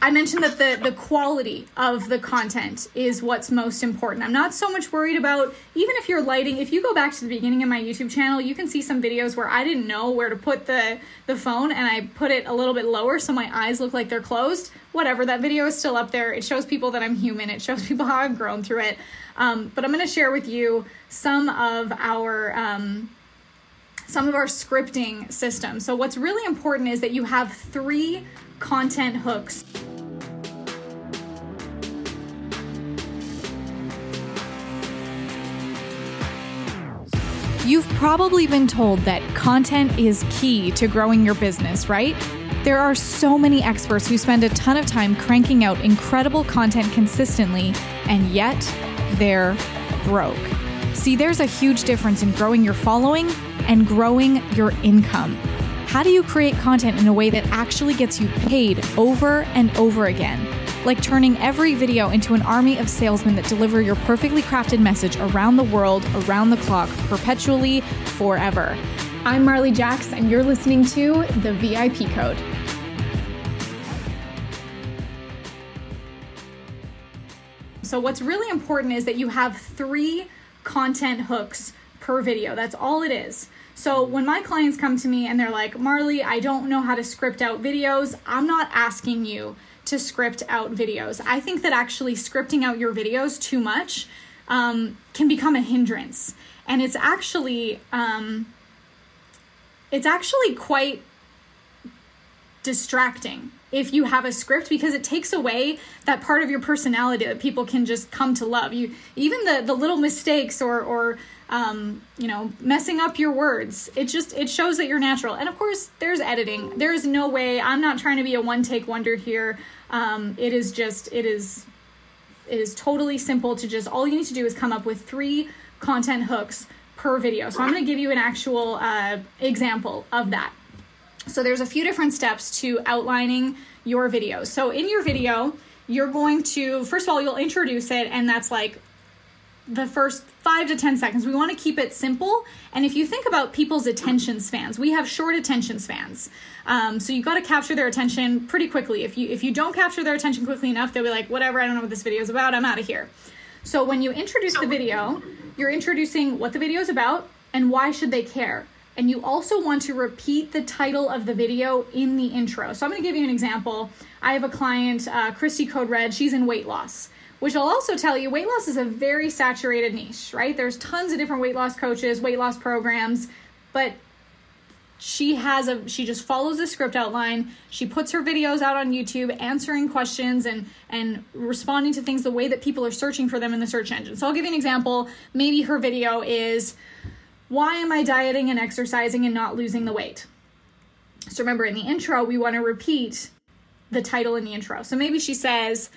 I 0.00 0.10
mentioned 0.10 0.44
that 0.44 0.58
the 0.58 0.78
the 0.82 0.94
quality 0.94 1.66
of 1.76 2.08
the 2.08 2.18
content 2.18 2.88
is 2.94 3.22
what's 3.22 3.50
most 3.50 3.82
important. 3.82 4.24
I'm 4.24 4.32
not 4.32 4.54
so 4.54 4.70
much 4.70 4.92
worried 4.92 5.16
about 5.16 5.54
even 5.74 5.96
if 5.96 6.08
you're 6.08 6.22
lighting. 6.22 6.58
If 6.58 6.72
you 6.72 6.82
go 6.82 6.94
back 6.94 7.12
to 7.14 7.20
the 7.22 7.28
beginning 7.28 7.62
of 7.62 7.68
my 7.68 7.80
YouTube 7.80 8.10
channel, 8.10 8.40
you 8.40 8.54
can 8.54 8.68
see 8.68 8.80
some 8.80 9.02
videos 9.02 9.36
where 9.36 9.48
I 9.48 9.64
didn't 9.64 9.86
know 9.86 10.10
where 10.10 10.28
to 10.28 10.36
put 10.36 10.66
the 10.66 10.98
the 11.26 11.36
phone 11.36 11.72
and 11.72 11.86
I 11.86 12.08
put 12.14 12.30
it 12.30 12.46
a 12.46 12.52
little 12.52 12.74
bit 12.74 12.84
lower 12.84 13.18
so 13.18 13.32
my 13.32 13.50
eyes 13.52 13.80
look 13.80 13.92
like 13.92 14.08
they're 14.08 14.20
closed. 14.20 14.70
Whatever, 14.92 15.26
that 15.26 15.40
video 15.40 15.66
is 15.66 15.76
still 15.76 15.96
up 15.96 16.12
there. 16.12 16.32
It 16.32 16.44
shows 16.44 16.64
people 16.64 16.92
that 16.92 17.02
I'm 17.02 17.16
human. 17.16 17.50
It 17.50 17.60
shows 17.60 17.84
people 17.88 18.06
how 18.06 18.16
I've 18.16 18.38
grown 18.38 18.62
through 18.62 18.80
it. 18.80 18.98
Um, 19.36 19.72
but 19.74 19.84
I'm 19.84 19.92
going 19.92 20.06
to 20.06 20.12
share 20.12 20.30
with 20.30 20.46
you 20.46 20.84
some 21.08 21.48
of 21.48 21.92
our 21.98 22.56
um, 22.56 23.10
some 24.06 24.28
of 24.28 24.34
our 24.34 24.46
scripting 24.46 25.30
systems. 25.32 25.84
So 25.84 25.94
what's 25.94 26.16
really 26.16 26.44
important 26.46 26.88
is 26.88 27.00
that 27.02 27.10
you 27.10 27.24
have 27.24 27.52
three 27.52 28.24
content 28.58 29.16
hooks. 29.16 29.64
You've 37.64 37.88
probably 37.96 38.46
been 38.46 38.66
told 38.66 39.00
that 39.00 39.22
content 39.34 39.98
is 39.98 40.24
key 40.30 40.70
to 40.72 40.88
growing 40.88 41.24
your 41.24 41.34
business, 41.34 41.88
right? 41.90 42.16
There 42.64 42.78
are 42.78 42.94
so 42.94 43.38
many 43.38 43.62
experts 43.62 44.08
who 44.08 44.16
spend 44.16 44.42
a 44.42 44.48
ton 44.50 44.76
of 44.76 44.86
time 44.86 45.14
cranking 45.14 45.64
out 45.64 45.78
incredible 45.82 46.44
content 46.44 46.90
consistently, 46.92 47.74
and 48.06 48.30
yet 48.30 48.58
they're 49.16 49.54
broke. 50.04 50.36
See, 50.94 51.14
there's 51.14 51.40
a 51.40 51.46
huge 51.46 51.84
difference 51.84 52.22
in 52.22 52.32
growing 52.32 52.64
your 52.64 52.74
following 52.74 53.30
and 53.68 53.86
growing 53.86 54.42
your 54.54 54.72
income. 54.82 55.38
How 55.88 56.02
do 56.02 56.10
you 56.10 56.22
create 56.22 56.54
content 56.58 57.00
in 57.00 57.08
a 57.08 57.12
way 57.14 57.30
that 57.30 57.46
actually 57.46 57.94
gets 57.94 58.20
you 58.20 58.28
paid 58.28 58.84
over 58.98 59.44
and 59.54 59.74
over 59.78 60.04
again? 60.04 60.46
Like 60.84 61.02
turning 61.02 61.38
every 61.38 61.74
video 61.74 62.10
into 62.10 62.34
an 62.34 62.42
army 62.42 62.76
of 62.76 62.90
salesmen 62.90 63.34
that 63.36 63.46
deliver 63.46 63.80
your 63.80 63.96
perfectly 63.96 64.42
crafted 64.42 64.80
message 64.80 65.16
around 65.16 65.56
the 65.56 65.62
world, 65.62 66.04
around 66.14 66.50
the 66.50 66.58
clock, 66.58 66.90
perpetually, 67.08 67.80
forever. 68.18 68.76
I'm 69.24 69.46
Marley 69.46 69.72
Jaxx, 69.72 70.12
and 70.12 70.30
you're 70.30 70.44
listening 70.44 70.84
to 70.84 71.24
The 71.40 71.54
VIP 71.54 72.10
Code. 72.10 72.36
So, 77.80 77.98
what's 77.98 78.20
really 78.20 78.50
important 78.50 78.92
is 78.92 79.06
that 79.06 79.16
you 79.16 79.30
have 79.30 79.56
three 79.56 80.26
content 80.64 81.22
hooks 81.22 81.72
per 81.98 82.20
video. 82.20 82.54
That's 82.54 82.74
all 82.74 83.02
it 83.02 83.10
is. 83.10 83.48
So 83.78 84.02
when 84.02 84.26
my 84.26 84.42
clients 84.42 84.76
come 84.76 84.96
to 84.96 85.06
me 85.06 85.28
and 85.28 85.38
they're 85.38 85.52
like, 85.52 85.78
Marley, 85.78 86.20
I 86.20 86.40
don't 86.40 86.68
know 86.68 86.80
how 86.80 86.96
to 86.96 87.04
script 87.04 87.40
out 87.40 87.62
videos, 87.62 88.18
I'm 88.26 88.44
not 88.44 88.68
asking 88.74 89.24
you 89.24 89.54
to 89.84 90.00
script 90.00 90.42
out 90.48 90.74
videos. 90.74 91.20
I 91.24 91.38
think 91.38 91.62
that 91.62 91.72
actually 91.72 92.14
scripting 92.14 92.64
out 92.64 92.78
your 92.80 92.92
videos 92.92 93.40
too 93.40 93.60
much 93.60 94.08
um, 94.48 94.98
can 95.12 95.28
become 95.28 95.54
a 95.54 95.60
hindrance. 95.60 96.34
And 96.66 96.82
it's 96.82 96.96
actually, 96.96 97.78
um, 97.92 98.52
it's 99.92 100.06
actually 100.06 100.56
quite 100.56 101.02
distracting 102.64 103.52
if 103.70 103.92
you 103.92 104.04
have 104.04 104.24
a 104.24 104.32
script 104.32 104.68
because 104.68 104.92
it 104.92 105.04
takes 105.04 105.32
away 105.32 105.78
that 106.04 106.20
part 106.20 106.42
of 106.42 106.50
your 106.50 106.60
personality 106.60 107.24
that 107.24 107.38
people 107.38 107.64
can 107.64 107.86
just 107.86 108.10
come 108.10 108.34
to 108.34 108.44
love 108.44 108.72
you 108.72 108.92
even 109.14 109.42
the 109.44 109.62
the 109.64 109.74
little 109.74 109.96
mistakes 109.96 110.60
or 110.60 110.80
or 110.80 111.18
um, 111.50 112.02
you 112.18 112.28
know 112.28 112.52
messing 112.60 113.00
up 113.00 113.18
your 113.18 113.32
words. 113.32 113.90
It 113.96 114.04
just 114.04 114.36
it 114.36 114.50
shows 114.50 114.76
that 114.78 114.86
you're 114.86 114.98
natural. 114.98 115.34
And 115.34 115.48
of 115.48 115.58
course 115.58 115.90
there's 115.98 116.20
editing. 116.20 116.78
There 116.78 116.92
is 116.92 117.06
no 117.06 117.28
way. 117.28 117.60
I'm 117.60 117.80
not 117.80 117.98
trying 117.98 118.18
to 118.18 118.24
be 118.24 118.34
a 118.34 118.40
one 118.40 118.62
take 118.62 118.86
wonder 118.86 119.14
here. 119.14 119.58
Um, 119.90 120.34
it 120.38 120.52
is 120.52 120.72
just 120.72 121.12
it 121.12 121.24
is 121.24 121.66
it 122.48 122.58
is 122.58 122.74
totally 122.74 123.18
simple 123.18 123.56
to 123.56 123.68
just 123.68 123.88
all 123.88 124.06
you 124.06 124.16
need 124.16 124.26
to 124.26 124.34
do 124.34 124.44
is 124.46 124.54
come 124.54 124.72
up 124.72 124.84
with 124.84 125.02
three 125.02 125.48
content 125.80 126.24
hooks 126.24 126.66
per 126.96 127.18
video. 127.18 127.48
So 127.50 127.62
i'm 127.62 127.70
going 127.70 127.84
to 127.84 127.86
give 127.86 127.98
you 127.98 128.10
an 128.10 128.18
actual 128.18 128.74
uh, 128.74 129.18
example 129.40 130.04
of 130.12 130.30
that. 130.30 130.52
So 131.26 131.42
there's 131.42 131.60
a 131.60 131.66
few 131.66 131.84
different 131.84 132.12
steps 132.12 132.60
to 132.60 132.80
outlining 132.86 133.56
your 133.84 134.08
video. 134.08 134.44
So 134.44 134.70
in 134.70 134.88
your 134.88 135.02
video, 135.02 135.54
you're 135.86 136.08
going 136.08 136.42
to 136.42 136.84
first 136.84 137.06
of 137.06 137.10
all 137.10 137.22
you'll 137.22 137.36
introduce 137.36 137.90
it 137.90 138.08
and 138.08 138.28
that's 138.28 138.50
like 138.50 138.80
the 139.68 139.86
first 139.86 140.22
five 140.22 140.66
to 140.68 140.76
10 140.76 140.96
seconds. 140.96 141.26
We 141.26 141.34
want 141.34 141.50
to 141.50 141.56
keep 141.56 141.78
it 141.78 141.92
simple. 141.92 142.44
And 142.72 142.84
if 142.84 142.96
you 142.96 143.06
think 143.06 143.26
about 143.26 143.52
people's 143.52 143.86
attention 143.86 144.40
spans, 144.40 144.78
we 144.78 144.90
have 144.92 145.06
short 145.08 145.34
attention 145.34 145.78
spans. 145.78 146.30
Um, 146.66 146.98
so 146.98 147.12
you've 147.12 147.24
got 147.24 147.34
to 147.34 147.42
capture 147.42 147.74
their 147.74 147.86
attention 147.86 148.46
pretty 148.46 148.68
quickly. 148.68 149.04
If 149.04 149.18
you 149.18 149.28
if 149.28 149.44
you 149.44 149.52
don't 149.52 149.74
capture 149.74 150.02
their 150.02 150.14
attention 150.14 150.46
quickly 150.46 150.70
enough, 150.70 150.92
they'll 150.92 151.04
be 151.04 151.10
like, 151.10 151.28
whatever, 151.28 151.60
I 151.60 151.66
don't 151.66 151.74
know 151.74 151.82
what 151.82 151.90
this 151.90 152.02
video 152.02 152.22
is 152.22 152.30
about. 152.30 152.54
I'm 152.54 152.64
out 152.64 152.78
of 152.78 152.86
here. 152.86 153.08
So 153.62 153.84
when 153.84 154.00
you 154.00 154.10
introduce 154.12 154.58
the 154.58 154.66
video, 154.66 155.22
you're 155.56 155.70
introducing 155.70 156.38
what 156.38 156.52
the 156.52 156.58
video 156.58 156.80
is 156.80 156.88
about 156.88 157.28
and 157.52 157.70
why 157.70 157.90
should 157.90 158.10
they 158.10 158.22
care. 158.22 158.66
And 158.96 159.08
you 159.08 159.22
also 159.22 159.62
want 159.62 159.82
to 159.82 159.94
repeat 159.94 160.52
the 160.52 160.62
title 160.62 161.08
of 161.08 161.24
the 161.24 161.34
video 161.34 161.86
in 161.94 162.16
the 162.16 162.26
intro. 162.26 162.72
So 162.72 162.84
I'm 162.84 162.90
going 162.90 163.00
to 163.00 163.08
give 163.08 163.14
you 163.14 163.22
an 163.22 163.30
example. 163.30 163.90
I 164.20 164.32
have 164.32 164.42
a 164.42 164.48
client, 164.48 165.06
uh, 165.06 165.30
Christy 165.32 165.66
Code 165.66 165.88
Red. 165.88 166.12
She's 166.12 166.32
in 166.32 166.46
weight 166.46 166.66
loss, 166.66 167.08
which 167.40 167.54
I'll 167.54 167.68
also 167.68 167.96
tell 167.96 168.16
you 168.16 168.30
weight 168.30 168.46
loss 168.46 168.68
is 168.68 168.76
a 168.76 168.84
very 168.84 169.30
saturated 169.30 169.94
niche, 169.94 170.32
right? 170.34 170.56
There's 170.56 170.76
tons 170.78 171.12
of 171.12 171.18
different 171.18 171.42
weight 171.42 171.54
loss 171.54 171.76
coaches, 171.76 172.20
weight 172.20 172.38
loss 172.38 172.56
programs, 172.58 173.28
but 173.72 173.92
she 175.00 175.36
has 175.36 175.68
a 175.68 175.88
she 175.88 176.04
just 176.04 176.24
follows 176.24 176.58
the 176.58 176.66
script 176.66 176.96
outline 176.96 177.52
she 177.70 177.86
puts 177.86 178.10
her 178.10 178.20
videos 178.20 178.60
out 178.62 178.76
on 178.76 178.90
youtube 178.90 179.40
answering 179.40 179.88
questions 179.88 180.44
and 180.44 180.66
and 180.90 181.24
responding 181.34 181.92
to 181.92 182.02
things 182.02 182.24
the 182.24 182.32
way 182.32 182.48
that 182.48 182.60
people 182.60 182.84
are 182.84 182.90
searching 182.90 183.28
for 183.28 183.38
them 183.38 183.54
in 183.54 183.60
the 183.60 183.66
search 183.68 183.92
engine 183.92 184.16
so 184.16 184.26
i'll 184.26 184.32
give 184.32 184.44
you 184.44 184.50
an 184.50 184.56
example 184.56 185.08
maybe 185.32 185.62
her 185.62 185.78
video 185.78 186.20
is 186.20 186.74
why 187.48 187.76
am 187.76 187.90
I 187.90 188.02
dieting 188.02 188.50
and 188.50 188.58
exercising 188.58 189.24
and 189.24 189.34
not 189.34 189.56
losing 189.56 189.84
the 189.84 189.92
weight? 189.92 190.26
So 191.28 191.42
remember, 191.42 191.64
in 191.64 191.74
the 191.74 191.80
intro, 191.80 192.22
we 192.24 192.38
want 192.38 192.54
to 192.54 192.60
repeat 192.60 193.30
the 193.90 194.02
title 194.02 194.36
in 194.36 194.44
the 194.44 194.52
intro. 194.52 194.82
So 194.82 194.96
maybe 194.96 195.18
she 195.18 195.34
says, 195.34 195.90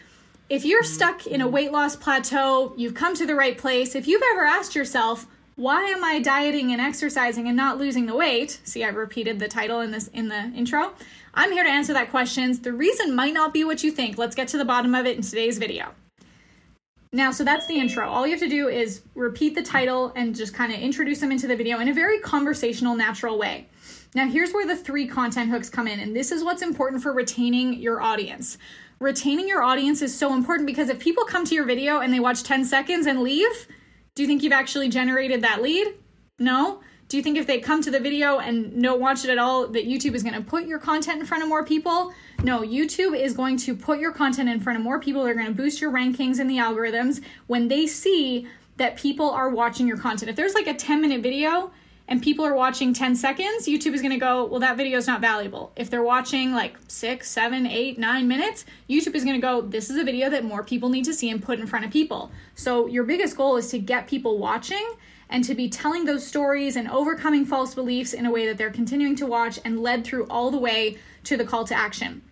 if 0.51 0.66
you're 0.66 0.84
stuck 0.84 1.25
in 1.25 1.39
a 1.39 1.47
weight 1.47 1.72
loss 1.72 1.95
plateau, 1.95 2.73
you've 2.75 2.94
come 2.94 3.16
to 3.16 3.25
the 3.25 3.35
right 3.35 3.57
place. 3.57 3.95
If 3.95 4.06
you've 4.06 4.22
ever 4.34 4.45
asked 4.45 4.75
yourself, 4.75 5.25
why 5.56 5.85
am 5.85 6.03
I 6.03 6.19
dieting 6.19 6.73
and 6.73 6.81
exercising 6.81 7.47
and 7.47 7.56
not 7.56 7.78
losing 7.78 8.06
the 8.06 8.17
weight? 8.17 8.59
See, 8.66 8.84
I've 8.84 8.97
repeated 8.97 9.39
the 9.39 9.47
title 9.47 9.79
in 9.79 9.91
this 9.91 10.09
in 10.09 10.28
the 10.28 10.51
intro. 10.53 10.91
I'm 11.34 11.53
here 11.53 11.63
to 11.63 11.69
answer 11.69 11.94
that 11.94 12.12
question. 12.12 12.62
The 12.62 12.73
reason 12.73 13.16
might 13.16 13.34
not 13.34 13.53
be 13.53 13.63
what 13.63 13.81
you 13.81 13.91
think. 13.91 14.17
Let's 14.17 14.35
get 14.35 14.50
to 14.50 14.57
the 14.57 14.66
bottom 14.66 14.94
of 14.94 15.06
it 15.06 15.16
in 15.16 15.23
today's 15.23 15.57
video. 15.57 15.94
Now, 17.13 17.31
so 17.31 17.45
that's 17.45 17.68
the 17.68 17.79
intro. 17.79 18.09
All 18.09 18.28
you 18.28 18.31
have 18.31 18.41
to 18.41 18.50
do 18.50 18.68
is 18.68 19.03
repeat 19.16 19.56
the 19.56 19.63
title 19.63 20.12
and 20.18 20.35
just 20.35 20.53
kind 20.53 20.73
of 20.73 20.81
introduce 20.81 21.19
them 21.22 21.31
into 21.31 21.47
the 21.47 21.56
video 21.56 21.79
in 21.79 21.88
a 21.88 21.94
very 21.94 22.19
conversational, 22.19 22.97
natural 22.97 23.39
way. 23.39 23.69
Now, 24.16 24.28
here's 24.28 24.51
where 24.51 24.68
the 24.68 24.75
three 24.75 25.07
content 25.07 25.50
hooks 25.50 25.69
come 25.69 25.88
in, 25.88 26.01
and 26.01 26.13
this 26.13 26.29
is 26.29 26.44
what's 26.44 26.62
important 26.62 27.01
for 27.01 27.13
retaining 27.13 27.75
your 27.75 28.01
audience. 28.01 28.57
Retaining 29.01 29.47
your 29.47 29.63
audience 29.63 30.03
is 30.03 30.16
so 30.16 30.31
important 30.31 30.67
because 30.67 30.88
if 30.88 31.00
people 31.00 31.25
come 31.25 31.44
to 31.45 31.56
your 31.56 31.66
video 31.66 32.01
and 32.01 32.13
they 32.13 32.19
watch 32.19 32.44
10 32.44 32.63
seconds 32.63 33.07
and 33.07 33.23
leave, 33.23 33.67
do 34.13 34.22
you 34.22 34.28
think 34.28 34.44
you've 34.44 34.53
actually 34.53 34.89
generated 34.89 35.41
that 35.41 35.63
lead? 35.63 35.95
No. 36.38 36.81
Do 37.07 37.17
you 37.17 37.23
think 37.23 37.35
if 37.35 37.47
they 37.47 37.59
come 37.59 37.81
to 37.81 37.89
the 37.89 38.00
video 38.00 38.38
and 38.38 38.79
don't 38.79 39.01
watch 39.01 39.25
it 39.25 39.31
at 39.31 39.39
all, 39.39 39.66
that 39.69 39.88
YouTube 39.88 40.13
is 40.13 40.22
going 40.22 40.35
to 40.35 40.41
put 40.41 40.67
your 40.67 40.78
content 40.78 41.19
in 41.19 41.25
front 41.25 41.41
of 41.41 41.50
more 41.50 41.66
people? 41.66 42.13
No, 42.44 42.62
YouTube 42.62 43.19
is 43.19 43.34
going 43.34 43.57
to 43.57 43.75
put 43.75 43.97
your 43.97 44.12
content 44.12 44.50
in 44.50 44.59
front 44.59 44.78
of 44.78 44.84
more 44.84 45.00
people. 45.00 45.23
They're 45.23 45.33
going 45.33 45.47
to 45.47 45.51
boost 45.51 45.81
your 45.81 45.89
rankings 45.89 46.39
in 46.39 46.47
the 46.47 46.57
algorithms 46.57 47.23
when 47.47 47.69
they 47.69 47.88
see 47.88 48.47
that 48.78 48.97
people 48.97 49.31
are 49.31 49.50
watching 49.50 49.88
your 49.88 49.97
content. 49.97 50.29
If 50.29 50.35
there's 50.35 50.53
like 50.53 50.68
a 50.68 50.75
10 50.75 51.01
minute 51.01 51.23
video 51.23 51.72
and 52.12 52.22
people 52.22 52.46
are 52.46 52.54
watching 52.54 52.94
10 52.94 53.16
seconds, 53.16 53.68
YouTube 53.68 53.94
is 53.94 54.02
going 54.02 54.12
to 54.12 54.20
go, 54.20 54.44
well, 54.44 54.60
that 54.60 54.76
video 54.76 54.98
is 54.98 55.08
not 55.08 55.22
valuable. 55.22 55.72
If 55.78 55.90
they're 55.90 56.04
watching 56.04 56.52
like 56.52 56.76
six, 56.90 57.32
seven, 57.32 57.66
eight, 57.66 57.98
nine 57.98 58.28
minutes, 58.28 58.66
YouTube 58.90 59.16
is 59.16 59.24
going 59.24 59.38
to 59.38 59.42
go, 59.42 59.62
this 59.62 59.90
is 59.90 59.96
a 59.96 60.04
video 60.04 60.30
that 60.30 60.44
more 60.44 60.62
people 60.62 60.90
need 60.90 61.06
to 61.06 61.13
see 61.13 61.30
and 61.30 61.42
put 61.42 61.58
in 61.58 61.68
front 61.68 61.86
of 61.86 61.92
people. 61.92 62.30
So 62.54 62.86
your 62.86 63.06
biggest 63.06 63.38
goal 63.38 63.56
is 63.56 63.69
to 63.69 63.80
get 63.80 64.08
people 64.08 64.40
watching 64.40 64.86
and 65.30 65.42
to 65.46 65.56
be 65.56 65.69
telling 65.69 66.04
those 66.04 66.28
stories 66.28 66.75
and 66.75 66.90
overcoming 66.90 67.46
false 67.46 67.74
beliefs 67.74 68.12
in 68.12 68.25
a 68.25 68.31
way 68.31 68.46
that 68.46 68.57
they're 68.57 68.72
continuing 68.72 69.16
to 69.16 69.25
watch 69.25 69.57
and 69.64 69.80
led 69.80 70.04
through 70.04 70.28
all 70.28 70.52
the 70.52 70.57
way 70.57 70.98
to 71.24 71.38
the 71.38 71.46
call 71.46 71.64
to 71.64 71.74
action. 71.74 72.24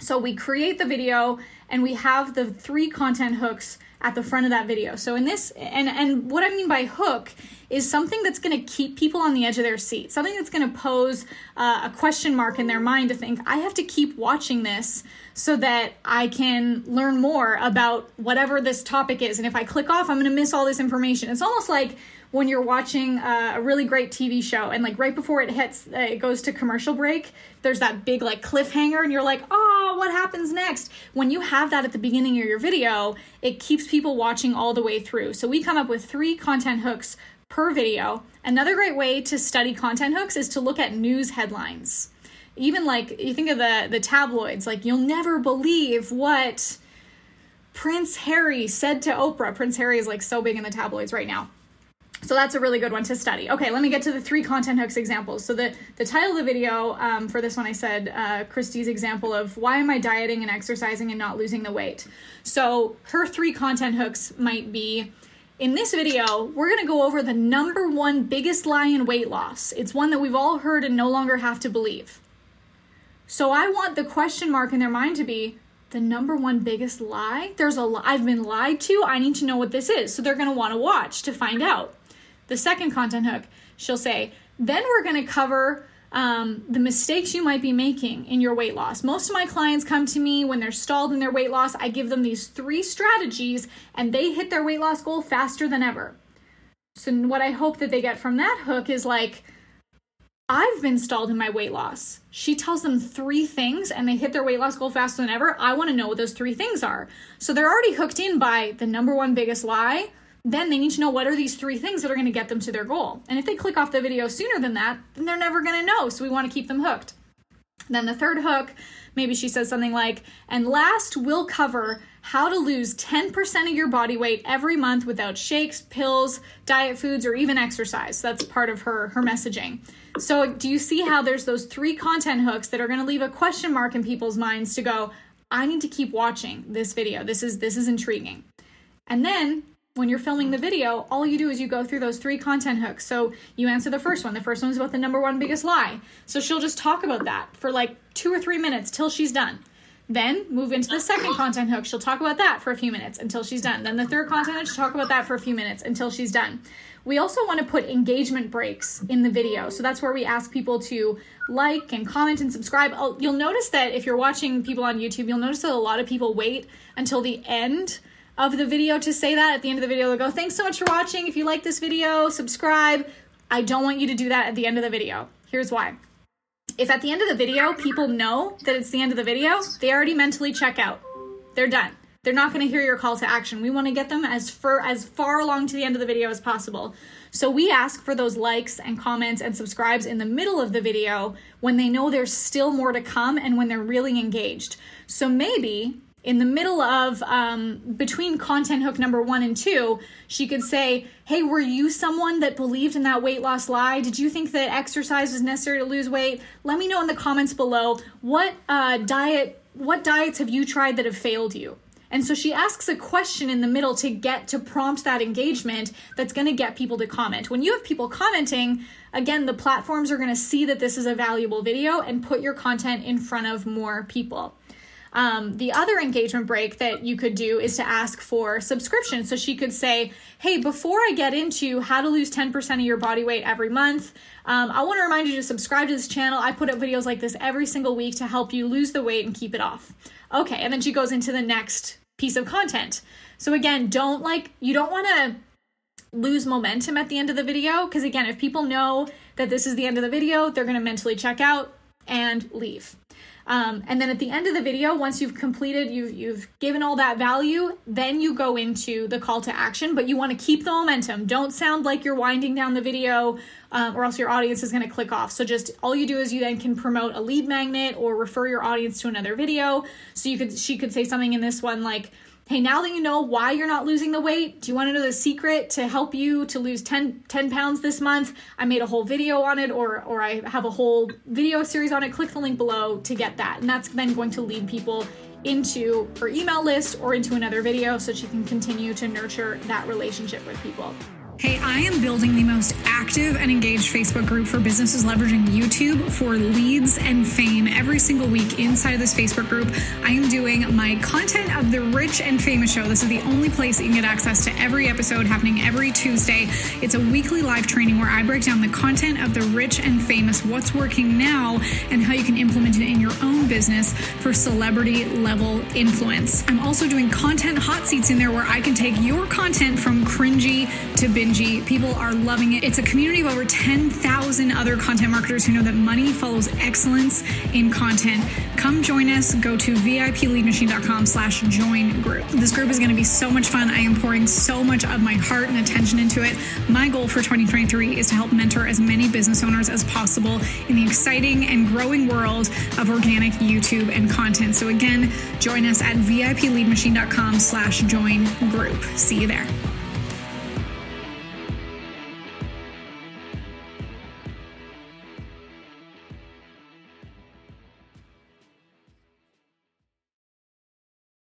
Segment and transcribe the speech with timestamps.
[0.00, 1.38] So we create the video
[1.68, 4.96] and we have the three content hooks at the front of that video.
[4.96, 7.32] So in this and and what I mean by hook
[7.70, 10.10] is something that's going to keep people on the edge of their seat.
[10.10, 11.26] Something that's going to pose
[11.56, 15.04] uh, a question mark in their mind to think I have to keep watching this
[15.34, 19.38] so that I can learn more about whatever this topic is.
[19.38, 21.30] And if I click off, I'm going to miss all this information.
[21.30, 21.96] It's almost like
[22.30, 25.86] when you're watching a, a really great TV show and like right before it hits,
[25.86, 27.32] uh, it goes to commercial break,
[27.62, 30.90] there's that big like cliffhanger and you're like, oh, what happens next?
[31.14, 34.74] When you have that at the beginning of your video, it keeps people watching all
[34.74, 35.34] the way through.
[35.34, 37.16] So we come up with three content hooks
[37.48, 38.22] per video.
[38.44, 42.10] Another great way to study content hooks is to look at news headlines.
[42.56, 46.78] Even like you think of the the tabloids, like you'll never believe what
[47.72, 49.54] Prince Harry said to Oprah.
[49.54, 51.50] Prince Harry is like so big in the tabloids right now.
[52.22, 53.48] So that's a really good one to study.
[53.48, 55.44] Okay, let me get to the three content hooks examples.
[55.44, 58.88] So the the title of the video um, for this one, I said uh, Christy's
[58.88, 62.06] example of why am I dieting and exercising and not losing the weight.
[62.42, 65.12] So her three content hooks might be.
[65.58, 69.72] In this video, we're to go over the number one biggest lie in weight loss.
[69.72, 72.20] It's one that we've all heard and no longer have to believe.
[73.26, 75.58] So I want the question mark in their mind to be
[75.90, 77.54] the number one biggest lie.
[77.56, 79.02] There's a lie I've been lied to.
[79.04, 80.14] I need to know what this is.
[80.14, 81.92] So they're want to watch to find out.
[82.46, 83.42] The second content hook,
[83.76, 88.54] she'll say, then we're to cover um, the mistakes you might be making in your
[88.54, 89.04] weight loss.
[89.04, 91.74] Most of my clients come to me when they're stalled in their weight loss.
[91.76, 95.82] I give them these three strategies and they hit their weight loss goal faster than
[95.82, 96.16] ever.
[96.96, 99.44] So, what I hope that they get from that hook is like,
[100.50, 102.20] I've been stalled in my weight loss.
[102.30, 105.54] She tells them three things and they hit their weight loss goal faster than ever.
[105.60, 107.06] I want to know what those three things are.
[107.38, 110.08] So they're already hooked in by the number one biggest lie.
[110.50, 112.48] Then they need to know what are these three things that are going to get
[112.48, 113.22] them to their goal.
[113.28, 115.86] And if they click off the video sooner than that, then they're never going to
[115.86, 116.08] know.
[116.08, 117.12] So we want to keep them hooked.
[117.90, 118.74] Then the third hook,
[119.14, 123.88] maybe she says something like, and last, we'll cover how to lose 10% of your
[123.88, 128.22] body weight every month without shakes, pills, diet foods, or even exercise.
[128.22, 129.80] That's part of her, her messaging.
[130.18, 133.22] So, do you see how there's those three content hooks that are going to leave
[133.22, 135.12] a question mark in people's minds to go,
[135.50, 137.22] I need to keep watching this video.
[137.22, 138.44] This is this is intriguing.
[139.06, 139.62] And then
[139.98, 142.78] when you're filming the video, all you do is you go through those three content
[142.78, 143.04] hooks.
[143.04, 144.32] So you answer the first one.
[144.32, 146.00] The first one is about the number one biggest lie.
[146.24, 149.58] So she'll just talk about that for like two or three minutes till she's done.
[150.08, 151.84] Then move into the second content hook.
[151.84, 153.82] She'll talk about that for a few minutes until she's done.
[153.82, 156.30] Then the third content hook, she'll talk about that for a few minutes until she's
[156.30, 156.62] done.
[157.04, 159.68] We also want to put engagement breaks in the video.
[159.68, 161.18] So that's where we ask people to
[161.48, 162.92] like and comment and subscribe.
[163.18, 166.06] You'll notice that if you're watching people on YouTube, you'll notice that a lot of
[166.06, 167.98] people wait until the end
[168.38, 169.56] of the video to say that.
[169.56, 171.28] At the end of the video, they'll go, Thanks so much for watching.
[171.28, 173.06] If you like this video, subscribe.
[173.50, 175.28] I don't want you to do that at the end of the video.
[175.50, 175.96] Here's why.
[176.78, 179.24] If at the end of the video people know that it's the end of the
[179.24, 181.00] video, they already mentally check out.
[181.54, 181.96] They're done
[182.28, 183.62] they're not going to hear your call to action.
[183.62, 186.06] We want to get them as far as far along to the end of the
[186.06, 186.94] video as possible.
[187.30, 190.82] So we ask for those likes and comments and subscribes in the middle of the
[190.82, 194.76] video when they know there's still more to come and when they're really engaged.
[195.06, 200.46] So maybe in the middle of um, between content hook number one and two, she
[200.46, 204.00] could say, Hey, were you someone that believed in that weight loss lie?
[204.00, 206.42] Did you think that exercise was necessary to lose weight?
[206.64, 210.96] Let me know in the comments below what uh, diet, what diets have you tried
[210.96, 211.78] that have failed you?
[212.10, 215.92] And so she asks a question in the middle to get to prompt that engagement
[216.16, 217.50] that's going to get people to comment.
[217.50, 221.04] When you have people commenting, again, the platforms are going to see that this is
[221.04, 224.54] a valuable video and put your content in front of more people.
[225.12, 229.24] Um, the other engagement break that you could do is to ask for subscription.
[229.24, 232.96] So she could say, Hey, before I get into how to lose 10% of your
[232.96, 234.14] body weight every month,
[234.44, 236.38] um, I want to remind you to subscribe to this channel.
[236.38, 239.24] I put up videos like this every single week to help you lose the weight
[239.24, 239.92] and keep it off.
[240.32, 243.00] Okay, and then she goes into the next piece of content.
[243.38, 245.36] So again, don't like you don't want to
[246.12, 249.66] lose momentum at the end of the video because again, if people know that this
[249.66, 251.74] is the end of the video, they're going to mentally check out
[252.06, 252.96] and leave.
[253.48, 256.82] Um, and then at the end of the video, once you've completed, you, you've given
[256.82, 260.44] all that value, then you go into the call to action, but you want to
[260.46, 261.24] keep the momentum.
[261.24, 263.38] Don't sound like you're winding down the video
[263.72, 265.32] um, or else your audience is going to click off.
[265.32, 268.46] So just all you do is you then can promote a lead magnet or refer
[268.46, 269.84] your audience to another video.
[270.12, 272.12] So you could, she could say something in this one like,
[272.48, 274.94] hey, now that you know why you're not losing the weight, do you want to
[274.94, 278.32] know the secret to help you to lose 10, 10 pounds this month?
[278.56, 281.92] I made a whole video on it, or, or I have a whole video series
[281.92, 282.10] on it.
[282.10, 283.58] Click the link below to get that.
[283.60, 285.06] And that's then going to lead people
[285.44, 289.86] into her email list or into another video so she can continue to nurture that
[289.86, 290.94] relationship with people.
[291.38, 296.10] Hey, I am building the most active and engaged Facebook group for businesses leveraging YouTube
[296.10, 297.68] for leads and fame.
[297.68, 301.80] Every single week inside of this Facebook group, I am doing my content of the
[301.80, 302.88] Rich and Famous show.
[302.88, 306.48] This is the only place you can get access to every episode happening every Tuesday.
[306.82, 310.02] It's a weekly live training where I break down the content of the Rich and
[310.02, 311.60] Famous, what's working now,
[311.92, 316.42] and how you can implement it in your own business for celebrity level influence.
[316.48, 320.04] I'm also doing content hot seats in there where I can take your content from
[320.04, 320.66] cringy
[320.98, 321.64] to Bingy.
[321.64, 322.64] People are loving it.
[322.64, 327.22] It's a community of over 10,000 other content marketers who know that money follows excellence
[327.54, 328.24] in content.
[328.56, 329.32] Come join us.
[329.36, 332.26] Go to VIPleadmachine.com slash join group.
[332.28, 333.70] This group is going to be so much fun.
[333.70, 336.36] I am pouring so much of my heart and attention into it.
[336.68, 340.74] My goal for 2023 is to help mentor as many business owners as possible in
[340.74, 344.56] the exciting and growing world of organic YouTube and content.
[344.56, 348.82] So again, join us at VIPleadmachine.com slash join group.
[348.96, 349.46] See you there.